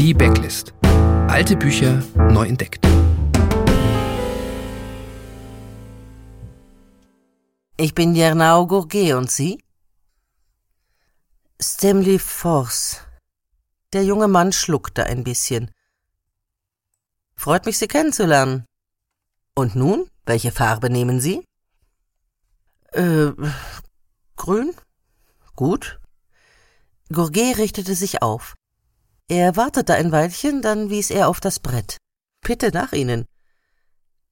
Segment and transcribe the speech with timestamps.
[0.00, 0.72] Die Backlist.
[1.28, 2.82] Alte Bücher neu entdeckt.
[7.76, 9.62] Ich bin Jernau Gourget und Sie?
[11.60, 13.02] Stemley Force.
[13.92, 15.70] Der junge Mann schluckte ein bisschen.
[17.36, 18.64] Freut mich, Sie kennenzulernen.
[19.54, 21.44] Und nun, welche Farbe nehmen Sie?
[22.92, 23.32] Äh,
[24.36, 24.72] grün?
[25.56, 26.00] Gut.
[27.12, 28.54] Gourget richtete sich auf.
[29.30, 31.98] Er wartete ein Weilchen, dann wies er auf das Brett.
[32.40, 33.26] Bitte nach Ihnen.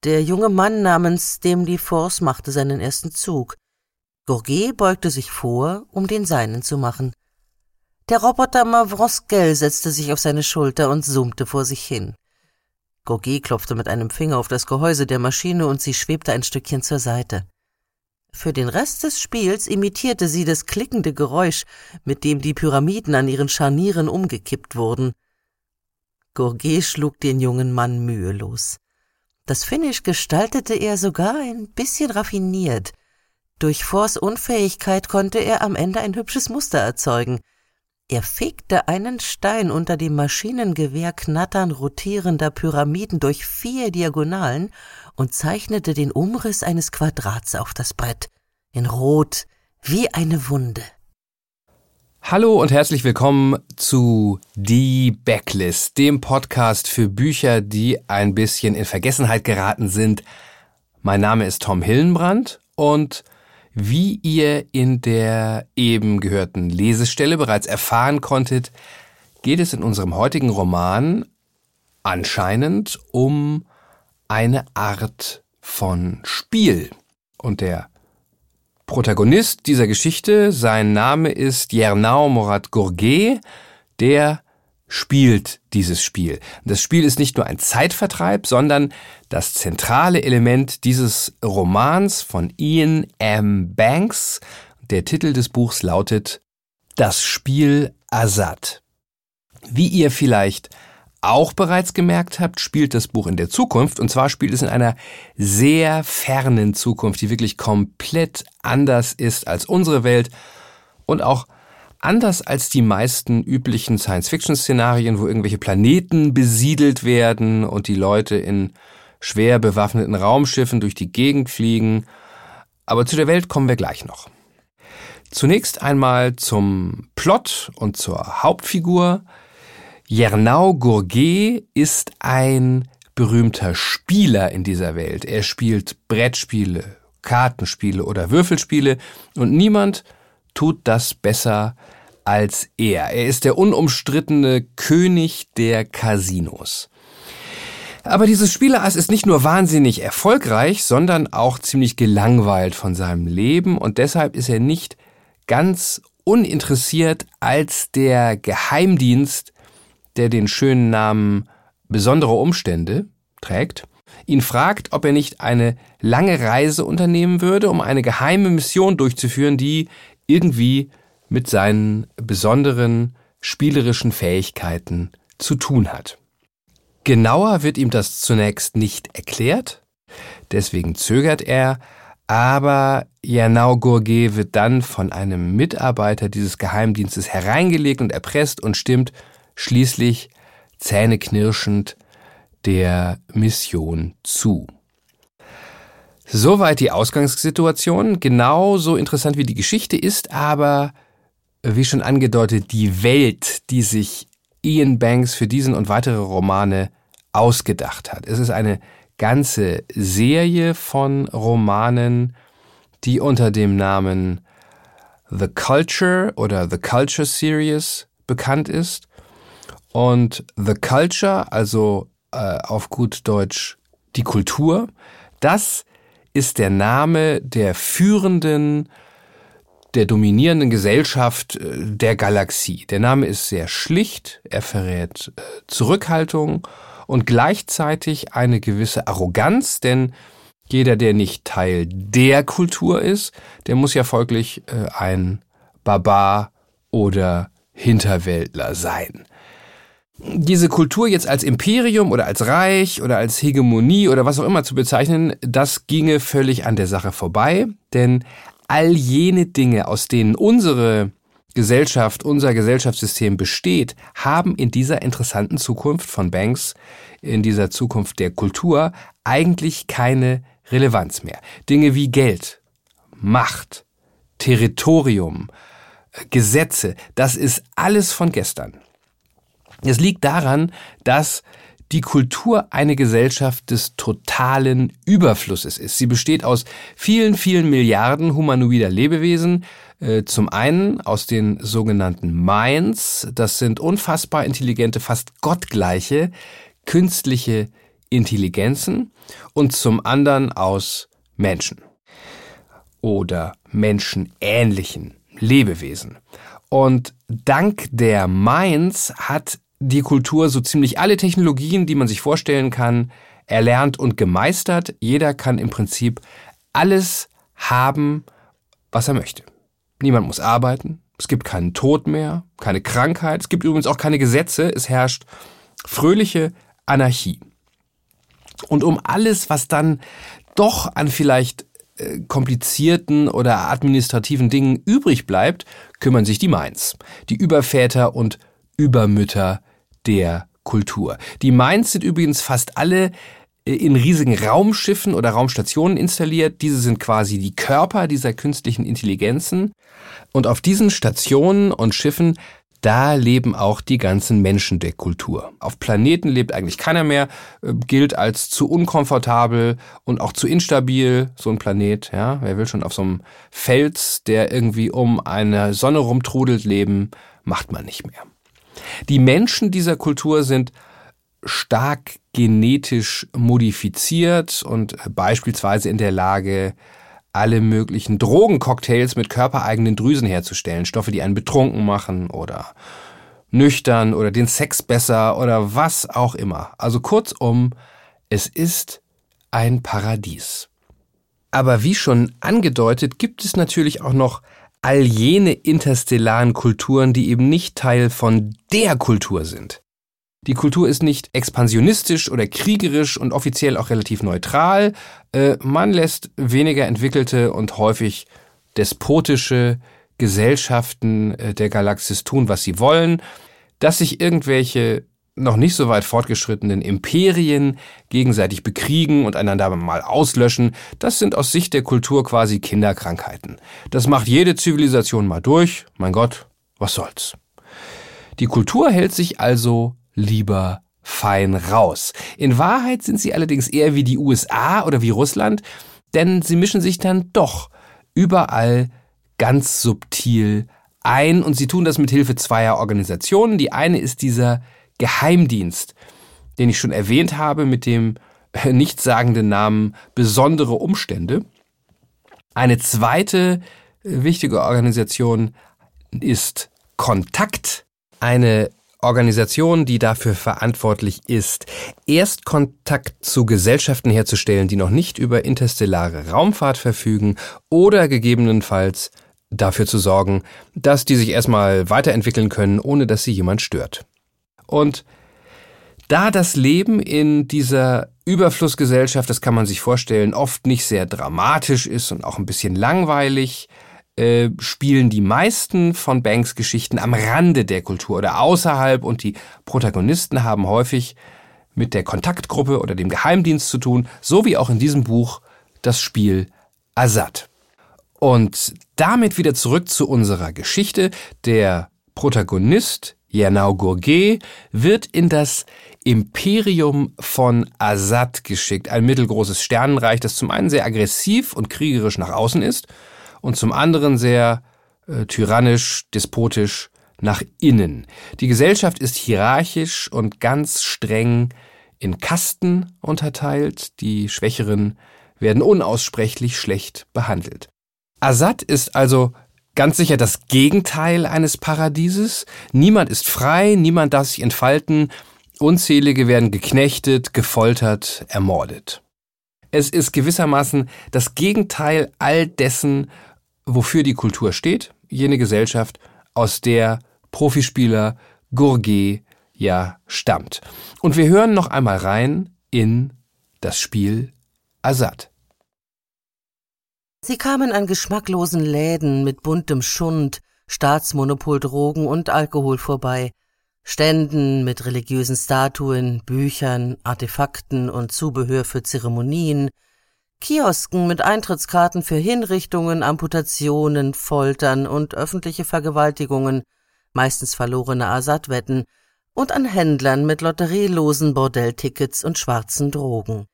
[0.02, 3.54] Der junge Mann namens Demli Force machte seinen ersten Zug.
[4.26, 7.12] Gourget beugte sich vor, um den seinen zu machen.
[8.08, 12.16] Der Roboter Mavroskel setzte sich auf seine Schulter und summte vor sich hin.
[13.04, 16.82] Gourget klopfte mit einem Finger auf das Gehäuse der Maschine und sie schwebte ein Stückchen
[16.82, 17.46] zur Seite.
[18.32, 21.64] Für den Rest des Spiels imitierte sie das klickende Geräusch,
[22.04, 25.12] mit dem die Pyramiden an ihren Scharnieren umgekippt wurden.
[26.34, 28.78] Gourget schlug den jungen Mann mühelos.
[29.46, 32.92] Das Finish gestaltete er sogar ein bisschen raffiniert.
[33.58, 37.40] Durch Force Unfähigkeit konnte er am Ende ein hübsches Muster erzeugen–
[38.10, 44.70] er fegte einen Stein unter dem Maschinengewehr knattern rotierender Pyramiden durch vier Diagonalen
[45.14, 48.30] und zeichnete den Umriss eines Quadrats auf das Brett.
[48.72, 49.44] In Rot,
[49.82, 50.82] wie eine Wunde.
[52.22, 58.86] Hallo und herzlich willkommen zu Die Backlist, dem Podcast für Bücher, die ein bisschen in
[58.86, 60.22] Vergessenheit geraten sind.
[61.02, 63.22] Mein Name ist Tom Hillenbrand und
[63.74, 68.72] wie ihr in der eben gehörten Lesestelle bereits erfahren konntet,
[69.42, 71.24] geht es in unserem heutigen Roman
[72.02, 73.64] anscheinend um
[74.28, 76.90] eine Art von Spiel.
[77.36, 77.88] Und der
[78.86, 83.40] Protagonist dieser Geschichte, sein Name ist Jernau Morat Gourget,
[84.00, 84.42] der
[84.88, 86.40] spielt dieses Spiel.
[86.64, 88.92] Das Spiel ist nicht nur ein Zeitvertreib, sondern
[89.28, 93.74] das zentrale Element dieses Romans von Ian M.
[93.74, 94.40] Banks.
[94.90, 96.40] Der Titel des Buchs lautet
[96.96, 98.82] Das Spiel Azad.
[99.70, 100.70] Wie ihr vielleicht
[101.20, 104.00] auch bereits gemerkt habt, spielt das Buch in der Zukunft.
[104.00, 104.96] Und zwar spielt es in einer
[105.36, 110.30] sehr fernen Zukunft, die wirklich komplett anders ist als unsere Welt
[111.06, 111.46] und auch
[112.00, 118.72] Anders als die meisten üblichen Science-Fiction-Szenarien, wo irgendwelche Planeten besiedelt werden und die Leute in
[119.20, 122.06] schwer bewaffneten Raumschiffen durch die Gegend fliegen.
[122.86, 124.30] Aber zu der Welt kommen wir gleich noch.
[125.30, 129.24] Zunächst einmal zum Plot und zur Hauptfigur.
[130.06, 135.24] Jernau Gourget ist ein berühmter Spieler in dieser Welt.
[135.24, 138.96] Er spielt Brettspiele, Kartenspiele oder Würfelspiele
[139.36, 140.04] und niemand
[140.54, 141.76] tut das besser
[142.24, 143.10] als er.
[143.10, 146.90] Er ist der unumstrittene König der Casinos.
[148.04, 153.76] Aber dieses Spielerass ist nicht nur wahnsinnig erfolgreich, sondern auch ziemlich gelangweilt von seinem Leben
[153.78, 154.96] und deshalb ist er nicht
[155.46, 159.52] ganz uninteressiert, als der Geheimdienst,
[160.16, 161.48] der den schönen Namen
[161.88, 163.06] besondere Umstände
[163.40, 163.84] trägt,
[164.26, 169.56] ihn fragt, ob er nicht eine lange Reise unternehmen würde, um eine geheime Mission durchzuführen,
[169.56, 169.88] die
[170.28, 170.90] irgendwie
[171.28, 176.18] mit seinen besonderen spielerischen Fähigkeiten zu tun hat.
[177.02, 179.82] Genauer wird ihm das zunächst nicht erklärt,
[180.52, 181.78] deswegen zögert er,
[182.26, 189.12] aber Janau Gourget wird dann von einem Mitarbeiter dieses Geheimdienstes hereingelegt und erpresst und stimmt
[189.54, 190.28] schließlich
[190.78, 191.96] zähneknirschend
[192.66, 194.66] der Mission zu.
[196.30, 198.20] Soweit die Ausgangssituation.
[198.20, 200.92] Genauso interessant wie die Geschichte ist aber,
[201.62, 204.28] wie schon angedeutet, die Welt, die sich
[204.62, 206.90] Ian Banks für diesen und weitere Romane
[207.32, 208.26] ausgedacht hat.
[208.26, 208.78] Es ist eine
[209.16, 212.36] ganze Serie von Romanen,
[213.04, 214.42] die unter dem Namen
[215.30, 219.08] The Culture oder The Culture Series bekannt ist.
[219.92, 223.78] Und The Culture, also äh, auf gut Deutsch
[224.16, 224.88] die Kultur,
[225.40, 225.84] das
[226.32, 228.88] ist der Name der führenden,
[229.94, 232.86] der dominierenden Gesellschaft äh, der Galaxie.
[232.86, 236.66] Der Name ist sehr schlicht, er verrät äh, Zurückhaltung
[237.06, 240.12] und gleichzeitig eine gewisse Arroganz, denn
[240.70, 243.32] jeder, der nicht Teil der Kultur ist,
[243.66, 245.42] der muss ja folglich äh, ein
[245.82, 246.52] Barbar
[246.90, 249.27] oder Hinterwäldler sein
[250.18, 254.64] diese Kultur jetzt als Imperium oder als Reich oder als Hegemonie oder was auch immer
[254.64, 258.24] zu bezeichnen, das ginge völlig an der Sache vorbei, denn
[258.66, 261.12] all jene Dinge, aus denen unsere
[261.54, 266.74] Gesellschaft, unser Gesellschaftssystem besteht, haben in dieser interessanten Zukunft von Banks,
[267.20, 268.92] in dieser Zukunft der Kultur,
[269.24, 271.40] eigentlich keine Relevanz mehr.
[271.68, 272.60] Dinge wie Geld,
[273.14, 273.86] Macht,
[274.38, 275.48] Territorium,
[276.30, 278.80] Gesetze, das ist alles von gestern.
[279.82, 280.72] Es liegt daran,
[281.04, 281.42] dass
[281.92, 285.96] die Kultur eine Gesellschaft des totalen Überflusses ist.
[285.96, 286.64] Sie besteht aus
[286.96, 289.64] vielen, vielen Milliarden humanoider Lebewesen.
[290.00, 296.30] Äh, zum einen aus den sogenannten Minds, das sind unfassbar intelligente, fast gottgleiche
[296.88, 297.68] künstliche
[298.08, 299.12] Intelligenzen
[299.52, 301.82] und zum anderen aus Menschen
[303.02, 306.16] oder menschenähnlichen Lebewesen.
[306.70, 312.70] Und dank der Minds hat die Kultur so ziemlich alle Technologien, die man sich vorstellen
[312.70, 313.12] kann,
[313.46, 314.94] erlernt und gemeistert.
[315.00, 316.20] Jeder kann im Prinzip
[316.72, 318.24] alles haben,
[318.92, 319.42] was er möchte.
[320.02, 321.00] Niemand muss arbeiten.
[321.18, 323.40] Es gibt keinen Tod mehr, keine Krankheit.
[323.40, 324.72] Es gibt übrigens auch keine Gesetze.
[324.72, 325.24] Es herrscht
[325.84, 326.52] fröhliche
[326.86, 327.40] Anarchie.
[328.68, 330.00] Und um alles, was dann
[330.54, 331.66] doch an vielleicht
[331.96, 335.64] äh, komplizierten oder administrativen Dingen übrig bleibt,
[336.00, 336.96] kümmern sich die Mainz,
[337.28, 338.38] die Überväter und
[338.76, 339.60] Übermütter
[340.08, 341.18] der Kultur.
[341.42, 343.12] Die Mainz sind übrigens fast alle
[343.64, 346.62] äh, in riesigen Raumschiffen oder Raumstationen installiert.
[346.62, 349.72] Diese sind quasi die Körper dieser künstlichen Intelligenzen.
[350.32, 352.34] Und auf diesen Stationen und Schiffen
[352.80, 355.52] da leben auch die ganzen Menschen der Kultur.
[355.58, 357.28] Auf Planeten lebt eigentlich keiner mehr,
[357.62, 362.38] äh, gilt als zu unkomfortabel und auch zu instabil, so ein Planet, ja.
[362.40, 367.10] Wer will schon auf so einem Fels, der irgendwie um eine Sonne rumtrudelt, leben,
[367.42, 368.22] macht man nicht mehr.
[369.08, 370.72] Die Menschen dieser Kultur sind
[371.44, 376.74] stark genetisch modifiziert und beispielsweise in der Lage,
[377.32, 380.86] alle möglichen Drogencocktails mit körpereigenen Drüsen herzustellen.
[380.86, 382.74] Stoffe, die einen betrunken machen oder
[383.50, 386.72] nüchtern oder den Sex besser oder was auch immer.
[386.78, 387.70] Also kurzum,
[388.28, 389.02] es ist
[389.50, 390.68] ein Paradies.
[391.50, 394.42] Aber wie schon angedeutet, gibt es natürlich auch noch
[394.82, 399.82] all jene interstellaren Kulturen, die eben nicht Teil von der Kultur sind.
[400.46, 404.92] Die Kultur ist nicht expansionistisch oder kriegerisch und offiziell auch relativ neutral.
[405.32, 408.26] Äh, man lässt weniger entwickelte und häufig
[408.76, 409.80] despotische
[410.16, 413.20] Gesellschaften äh, der Galaxis tun, was sie wollen.
[413.80, 415.04] Dass sich irgendwelche
[415.38, 417.78] noch nicht so weit fortgeschrittenen Imperien
[418.10, 423.56] gegenseitig bekriegen und einander mal auslöschen, das sind aus Sicht der Kultur quasi Kinderkrankheiten.
[423.90, 425.86] Das macht jede Zivilisation mal durch.
[425.96, 426.46] Mein Gott,
[426.78, 427.34] was soll's.
[428.38, 432.12] Die Kultur hält sich also lieber fein raus.
[432.36, 435.62] In Wahrheit sind sie allerdings eher wie die USA oder wie Russland,
[436.14, 437.70] denn sie mischen sich dann doch
[438.14, 438.88] überall
[439.38, 440.66] ganz subtil
[441.02, 443.56] ein und sie tun das mit Hilfe zweier Organisationen.
[443.56, 444.62] Die eine ist dieser
[444.98, 445.94] Geheimdienst,
[446.58, 448.16] den ich schon erwähnt habe mit dem
[448.52, 451.44] äh, nichtssagenden Namen besondere Umstände.
[452.54, 453.60] Eine zweite
[454.04, 455.54] äh, wichtige Organisation
[456.20, 457.86] ist Kontakt,
[458.20, 461.66] eine Organisation, die dafür verantwortlich ist,
[462.06, 467.36] erst Kontakt zu Gesellschaften herzustellen, die noch nicht über interstellare Raumfahrt verfügen
[467.70, 469.12] oder gegebenenfalls
[469.50, 470.42] dafür zu sorgen,
[470.74, 474.04] dass die sich erstmal weiterentwickeln können, ohne dass sie jemand stört.
[474.68, 475.04] Und
[476.06, 481.86] da das Leben in dieser Überflussgesellschaft, das kann man sich vorstellen, oft nicht sehr dramatisch
[481.86, 483.68] ist und auch ein bisschen langweilig,
[484.16, 489.34] äh, spielen die meisten von Banks Geschichten am Rande der Kultur oder außerhalb und die
[489.64, 491.16] Protagonisten haben häufig
[491.74, 495.40] mit der Kontaktgruppe oder dem Geheimdienst zu tun, so wie auch in diesem Buch
[495.82, 496.48] das Spiel
[496.94, 497.48] Azad.
[498.18, 501.10] Und damit wieder zurück zu unserer Geschichte.
[501.44, 504.42] Der Protagonist Janau Gourget
[504.72, 505.66] wird in das
[506.04, 512.30] Imperium von Azad geschickt, ein mittelgroßes Sternenreich, das zum einen sehr aggressiv und kriegerisch nach
[512.30, 512.86] außen ist
[513.40, 514.62] und zum anderen sehr
[515.06, 518.06] äh, tyrannisch, despotisch nach innen.
[518.40, 521.50] Die Gesellschaft ist hierarchisch und ganz streng
[521.98, 524.98] in Kasten unterteilt, die Schwächeren
[525.40, 527.68] werden unaussprechlich schlecht behandelt.
[528.20, 529.32] Assad ist also
[529.78, 532.46] ganz sicher das Gegenteil eines Paradieses.
[532.72, 535.12] Niemand ist frei, niemand darf sich entfalten,
[535.60, 539.04] unzählige werden geknechtet, gefoltert, ermordet.
[539.70, 543.08] Es ist gewissermaßen das Gegenteil all dessen,
[543.66, 546.00] wofür die Kultur steht, jene Gesellschaft,
[546.34, 546.98] aus der
[547.30, 548.16] Profispieler
[548.52, 550.60] Gourget ja stammt.
[551.02, 553.12] Und wir hören noch einmal rein in
[553.60, 554.32] das Spiel
[554.82, 555.30] Assad.
[557.28, 563.32] Sie kamen an geschmacklosen Läden mit buntem Schund, Staatsmonopol Drogen und Alkohol vorbei,
[563.82, 569.68] Ständen mit religiösen Statuen, Büchern, Artefakten und Zubehör für Zeremonien,
[570.40, 576.62] Kiosken mit Eintrittskarten für Hinrichtungen, Amputationen, Foltern und öffentliche Vergewaltigungen,
[577.12, 578.84] meistens verlorene Assad-Wetten,
[579.34, 583.44] und an Händlern mit lotterielosen Bordelltickets und schwarzen Drogen.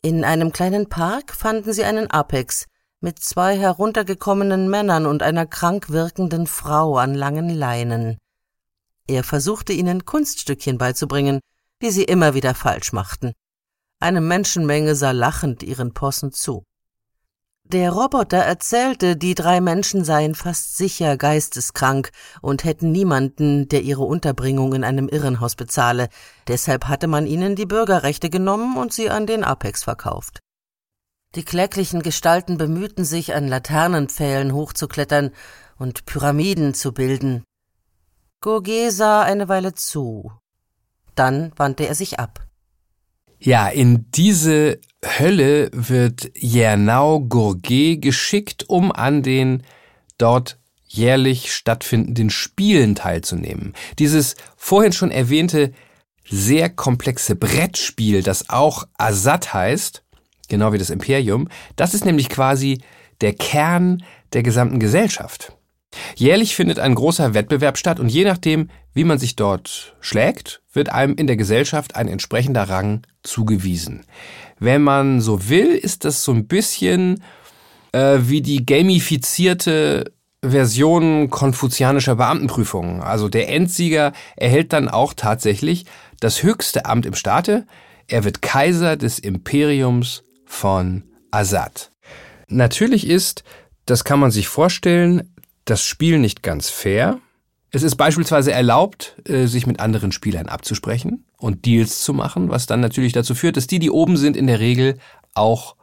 [0.00, 2.66] In einem kleinen Park fanden sie einen Apex
[3.04, 8.16] mit zwei heruntergekommenen Männern und einer krank wirkenden Frau an langen Leinen.
[9.06, 11.40] Er versuchte ihnen Kunststückchen beizubringen,
[11.82, 13.34] die sie immer wieder falsch machten.
[14.00, 16.64] Eine Menschenmenge sah lachend ihren Possen zu.
[17.64, 24.04] Der Roboter erzählte, die drei Menschen seien fast sicher geisteskrank und hätten niemanden, der ihre
[24.04, 26.08] Unterbringung in einem Irrenhaus bezahle,
[26.48, 30.43] deshalb hatte man ihnen die Bürgerrechte genommen und sie an den Apex verkauft.
[31.34, 35.30] Die kläglichen Gestalten bemühten sich, an Laternenpfählen hochzuklettern
[35.76, 37.42] und Pyramiden zu bilden.
[38.40, 40.30] Gourget sah eine Weile zu.
[41.14, 42.46] Dann wandte er sich ab.
[43.40, 49.64] Ja, in diese Hölle wird Jernau Gourget geschickt, um an den
[50.18, 53.74] dort jährlich stattfindenden Spielen teilzunehmen.
[53.98, 55.72] Dieses vorhin schon erwähnte
[56.28, 60.04] sehr komplexe Brettspiel, das auch Assad heißt,
[60.48, 62.78] genau wie das Imperium, das ist nämlich quasi
[63.20, 65.52] der Kern der gesamten Gesellschaft.
[66.16, 70.90] Jährlich findet ein großer Wettbewerb statt und je nachdem, wie man sich dort schlägt, wird
[70.90, 74.04] einem in der Gesellschaft ein entsprechender Rang zugewiesen.
[74.58, 77.22] Wenn man so will, ist das so ein bisschen
[77.92, 83.00] äh, wie die gamifizierte Version konfuzianischer Beamtenprüfungen.
[83.00, 85.86] Also der Endsieger erhält dann auch tatsächlich
[86.20, 87.66] das höchste Amt im Staate.
[88.08, 90.24] Er wird Kaiser des Imperiums
[90.54, 91.90] von Assad.
[92.48, 93.44] Natürlich ist,
[93.86, 95.34] das kann man sich vorstellen,
[95.64, 97.18] das Spiel nicht ganz fair.
[97.70, 102.66] Es ist beispielsweise erlaubt, äh, sich mit anderen Spielern abzusprechen und Deals zu machen, was
[102.66, 104.98] dann natürlich dazu führt, dass die, die oben sind, in der Regel
[105.34, 105.74] auch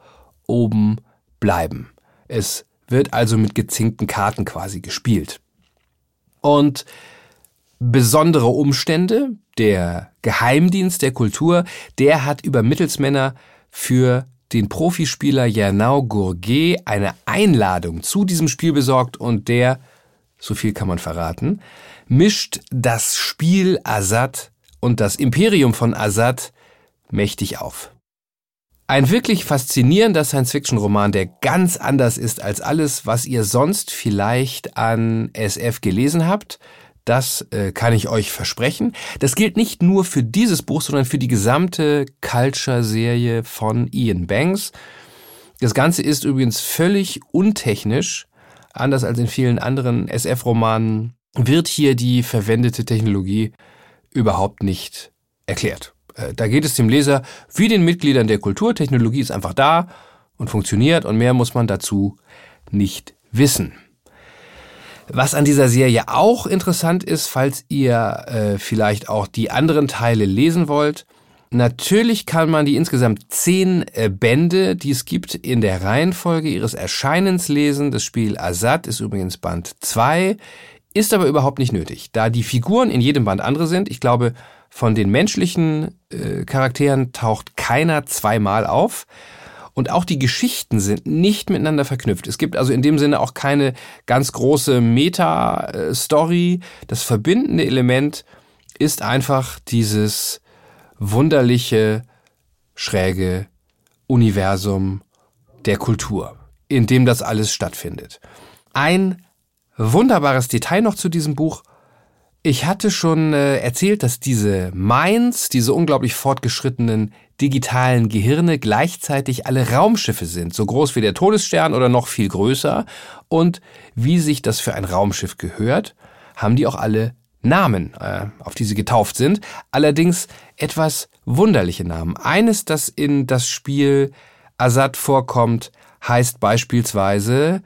[0.46, 0.96] oben
[1.38, 1.90] bleiben.
[2.28, 5.40] Es wird also mit gezinkten Karten quasi gespielt.
[6.40, 6.86] Und
[7.78, 11.64] besondere Umstände, der Geheimdienst der Kultur,
[11.98, 13.34] der hat über Mittelsmänner
[13.70, 19.80] für den Profispieler Jernau Gourget eine Einladung zu diesem Spiel besorgt und der,
[20.38, 21.60] so viel kann man verraten,
[22.06, 26.52] mischt das Spiel Assad und das Imperium von Assad
[27.10, 27.90] mächtig auf.
[28.88, 35.30] Ein wirklich faszinierender Science-Fiction-Roman, der ganz anders ist als alles, was ihr sonst vielleicht an
[35.32, 36.58] SF gelesen habt.
[37.04, 38.94] Das äh, kann ich euch versprechen.
[39.18, 44.72] Das gilt nicht nur für dieses Buch, sondern für die gesamte Culture-Serie von Ian Banks.
[45.60, 48.26] Das Ganze ist übrigens völlig untechnisch.
[48.72, 53.52] Anders als in vielen anderen SF-Romanen wird hier die verwendete Technologie
[54.10, 55.12] überhaupt nicht
[55.46, 55.94] erklärt.
[56.14, 57.22] Äh, da geht es dem Leser
[57.54, 58.74] wie den Mitgliedern der Kultur.
[58.74, 59.88] Technologie ist einfach da
[60.36, 62.16] und funktioniert und mehr muss man dazu
[62.70, 63.74] nicht wissen.
[65.08, 70.24] Was an dieser Serie auch interessant ist, falls ihr äh, vielleicht auch die anderen Teile
[70.24, 71.06] lesen wollt,
[71.54, 76.72] Natürlich kann man die insgesamt zehn äh, Bände, die es gibt, in der Reihenfolge ihres
[76.72, 77.90] Erscheinens lesen.
[77.90, 80.38] Das Spiel Assad ist übrigens Band 2,
[80.94, 83.90] ist aber überhaupt nicht nötig, da die Figuren in jedem Band andere sind.
[83.90, 84.32] Ich glaube,
[84.70, 89.06] von den menschlichen äh, Charakteren taucht keiner zweimal auf.
[89.74, 92.26] Und auch die Geschichten sind nicht miteinander verknüpft.
[92.26, 93.72] Es gibt also in dem Sinne auch keine
[94.06, 96.60] ganz große Meta-Story.
[96.88, 98.24] Das verbindende Element
[98.78, 100.40] ist einfach dieses
[100.98, 102.02] wunderliche,
[102.74, 103.46] schräge
[104.06, 105.02] Universum
[105.64, 106.36] der Kultur,
[106.68, 108.20] in dem das alles stattfindet.
[108.74, 109.24] Ein
[109.76, 111.62] wunderbares Detail noch zu diesem Buch.
[112.42, 119.70] Ich hatte schon äh, erzählt, dass diese Minds, diese unglaublich fortgeschrittenen digitalen Gehirne gleichzeitig alle
[119.70, 122.86] Raumschiffe sind, so groß wie der Todesstern oder noch viel größer.
[123.28, 123.60] Und
[123.96, 125.96] wie sich das für ein Raumschiff gehört,
[126.36, 129.40] haben die auch alle Namen, äh, auf die sie getauft sind.
[129.72, 132.16] Allerdings etwas wunderliche Namen.
[132.16, 134.12] Eines, das in das Spiel
[134.56, 135.72] Assad vorkommt,
[136.06, 137.62] heißt beispielsweise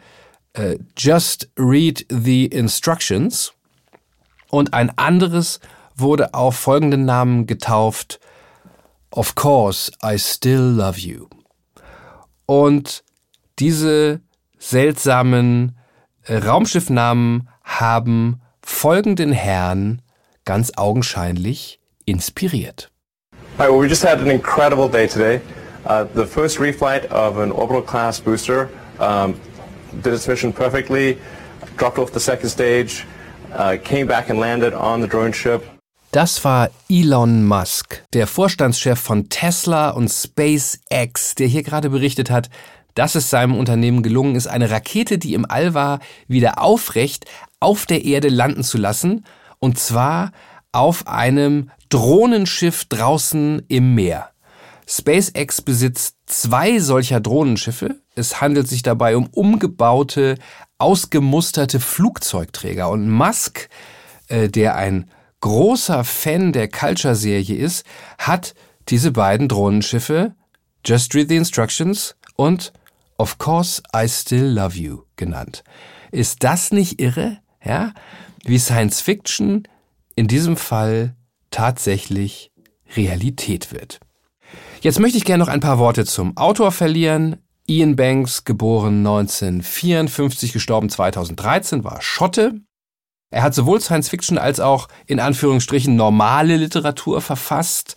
[0.54, 3.52] äh, Just Read the Instructions
[4.48, 5.60] und ein anderes
[5.94, 8.20] wurde auf folgenden Namen getauft.
[9.16, 11.28] Of course, I still love you.
[12.46, 13.02] Und
[13.58, 14.20] diese
[14.58, 15.76] seltsamen
[16.24, 20.02] äh, Raumschiffnamen haben folgenden Herrn
[20.44, 22.90] ganz augenscheinlich inspiriert.
[23.58, 25.40] Hi, well, we just had an incredible day today.
[25.86, 28.68] Uh, the first reflight of an orbital class booster
[29.00, 29.34] um,
[30.02, 31.16] did its mission perfectly.
[31.76, 33.04] dropped off the second stage,
[33.52, 35.64] uh, came back and landed on the drone ship.
[36.16, 42.48] Das war Elon Musk, der Vorstandschef von Tesla und SpaceX, der hier gerade berichtet hat,
[42.94, 47.26] dass es seinem Unternehmen gelungen ist, eine Rakete, die im All war, wieder aufrecht
[47.60, 49.26] auf der Erde landen zu lassen,
[49.58, 50.32] und zwar
[50.72, 54.30] auf einem Drohnenschiff draußen im Meer.
[54.88, 58.00] SpaceX besitzt zwei solcher Drohnenschiffe.
[58.14, 60.36] Es handelt sich dabei um umgebaute,
[60.78, 62.88] ausgemusterte Flugzeugträger.
[62.88, 63.68] Und Musk,
[64.28, 65.10] äh, der ein
[65.46, 67.86] großer Fan der Culture-Serie ist,
[68.18, 68.54] hat
[68.88, 70.34] diese beiden Drohnenschiffe
[70.84, 72.72] Just Read the Instructions und
[73.16, 75.62] Of Course I Still Love You genannt.
[76.10, 77.38] Ist das nicht irre?
[77.64, 77.94] Ja?
[78.44, 79.68] Wie Science Fiction
[80.16, 81.14] in diesem Fall
[81.50, 82.50] tatsächlich
[82.96, 84.00] Realität wird.
[84.80, 87.36] Jetzt möchte ich gerne noch ein paar Worte zum Autor verlieren.
[87.68, 92.60] Ian Banks, geboren 1954, gestorben 2013, war Schotte.
[93.36, 97.94] Er hat sowohl Science Fiction als auch in Anführungsstrichen normale Literatur verfasst.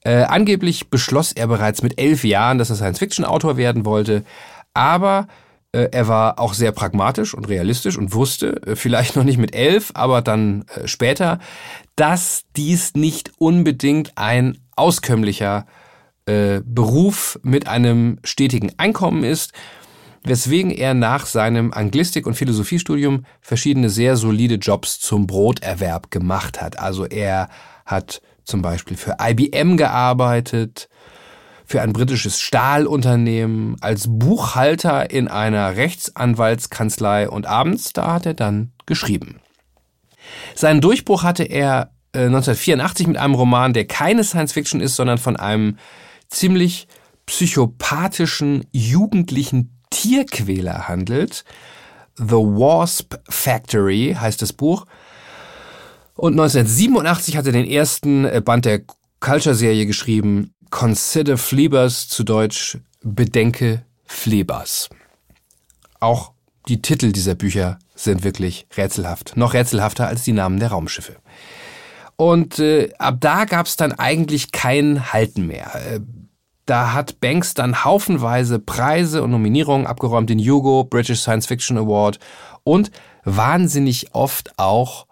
[0.00, 4.26] Äh, angeblich beschloss er bereits mit elf Jahren, dass er Science Fiction Autor werden wollte.
[4.74, 5.26] Aber
[5.72, 9.54] äh, er war auch sehr pragmatisch und realistisch und wusste, äh, vielleicht noch nicht mit
[9.54, 11.38] elf, aber dann äh, später,
[11.96, 15.64] dass dies nicht unbedingt ein auskömmlicher
[16.26, 19.54] äh, Beruf mit einem stetigen Einkommen ist
[20.24, 26.78] weswegen er nach seinem Anglistik- und Philosophiestudium verschiedene sehr solide Jobs zum Broterwerb gemacht hat.
[26.78, 27.48] Also er
[27.84, 30.88] hat zum Beispiel für IBM gearbeitet,
[31.66, 38.72] für ein britisches Stahlunternehmen, als Buchhalter in einer Rechtsanwaltskanzlei und abends, da hat er dann
[38.86, 39.40] geschrieben.
[40.54, 45.18] Seinen Durchbruch hatte er 1984 äh, mit einem Roman, der keine Science Fiction ist, sondern
[45.18, 45.78] von einem
[46.28, 46.86] ziemlich
[47.26, 51.44] psychopathischen jugendlichen Tierquäler handelt.
[52.16, 54.86] The Wasp Factory heißt das Buch.
[56.14, 58.82] Und 1987 hat er den ersten äh, Band der
[59.20, 64.88] Culture-Serie geschrieben, Consider Fleabers, zu Deutsch Bedenke Flebers.
[66.00, 66.32] Auch
[66.68, 71.16] die Titel dieser Bücher sind wirklich rätselhaft, noch rätselhafter als die Namen der Raumschiffe.
[72.16, 76.00] Und äh, ab da gab es dann eigentlich kein Halten mehr.
[76.66, 82.18] Da hat Banks dann haufenweise Preise und Nominierungen abgeräumt, den Hugo, British Science Fiction Award
[82.62, 82.90] und
[83.24, 85.06] wahnsinnig oft auch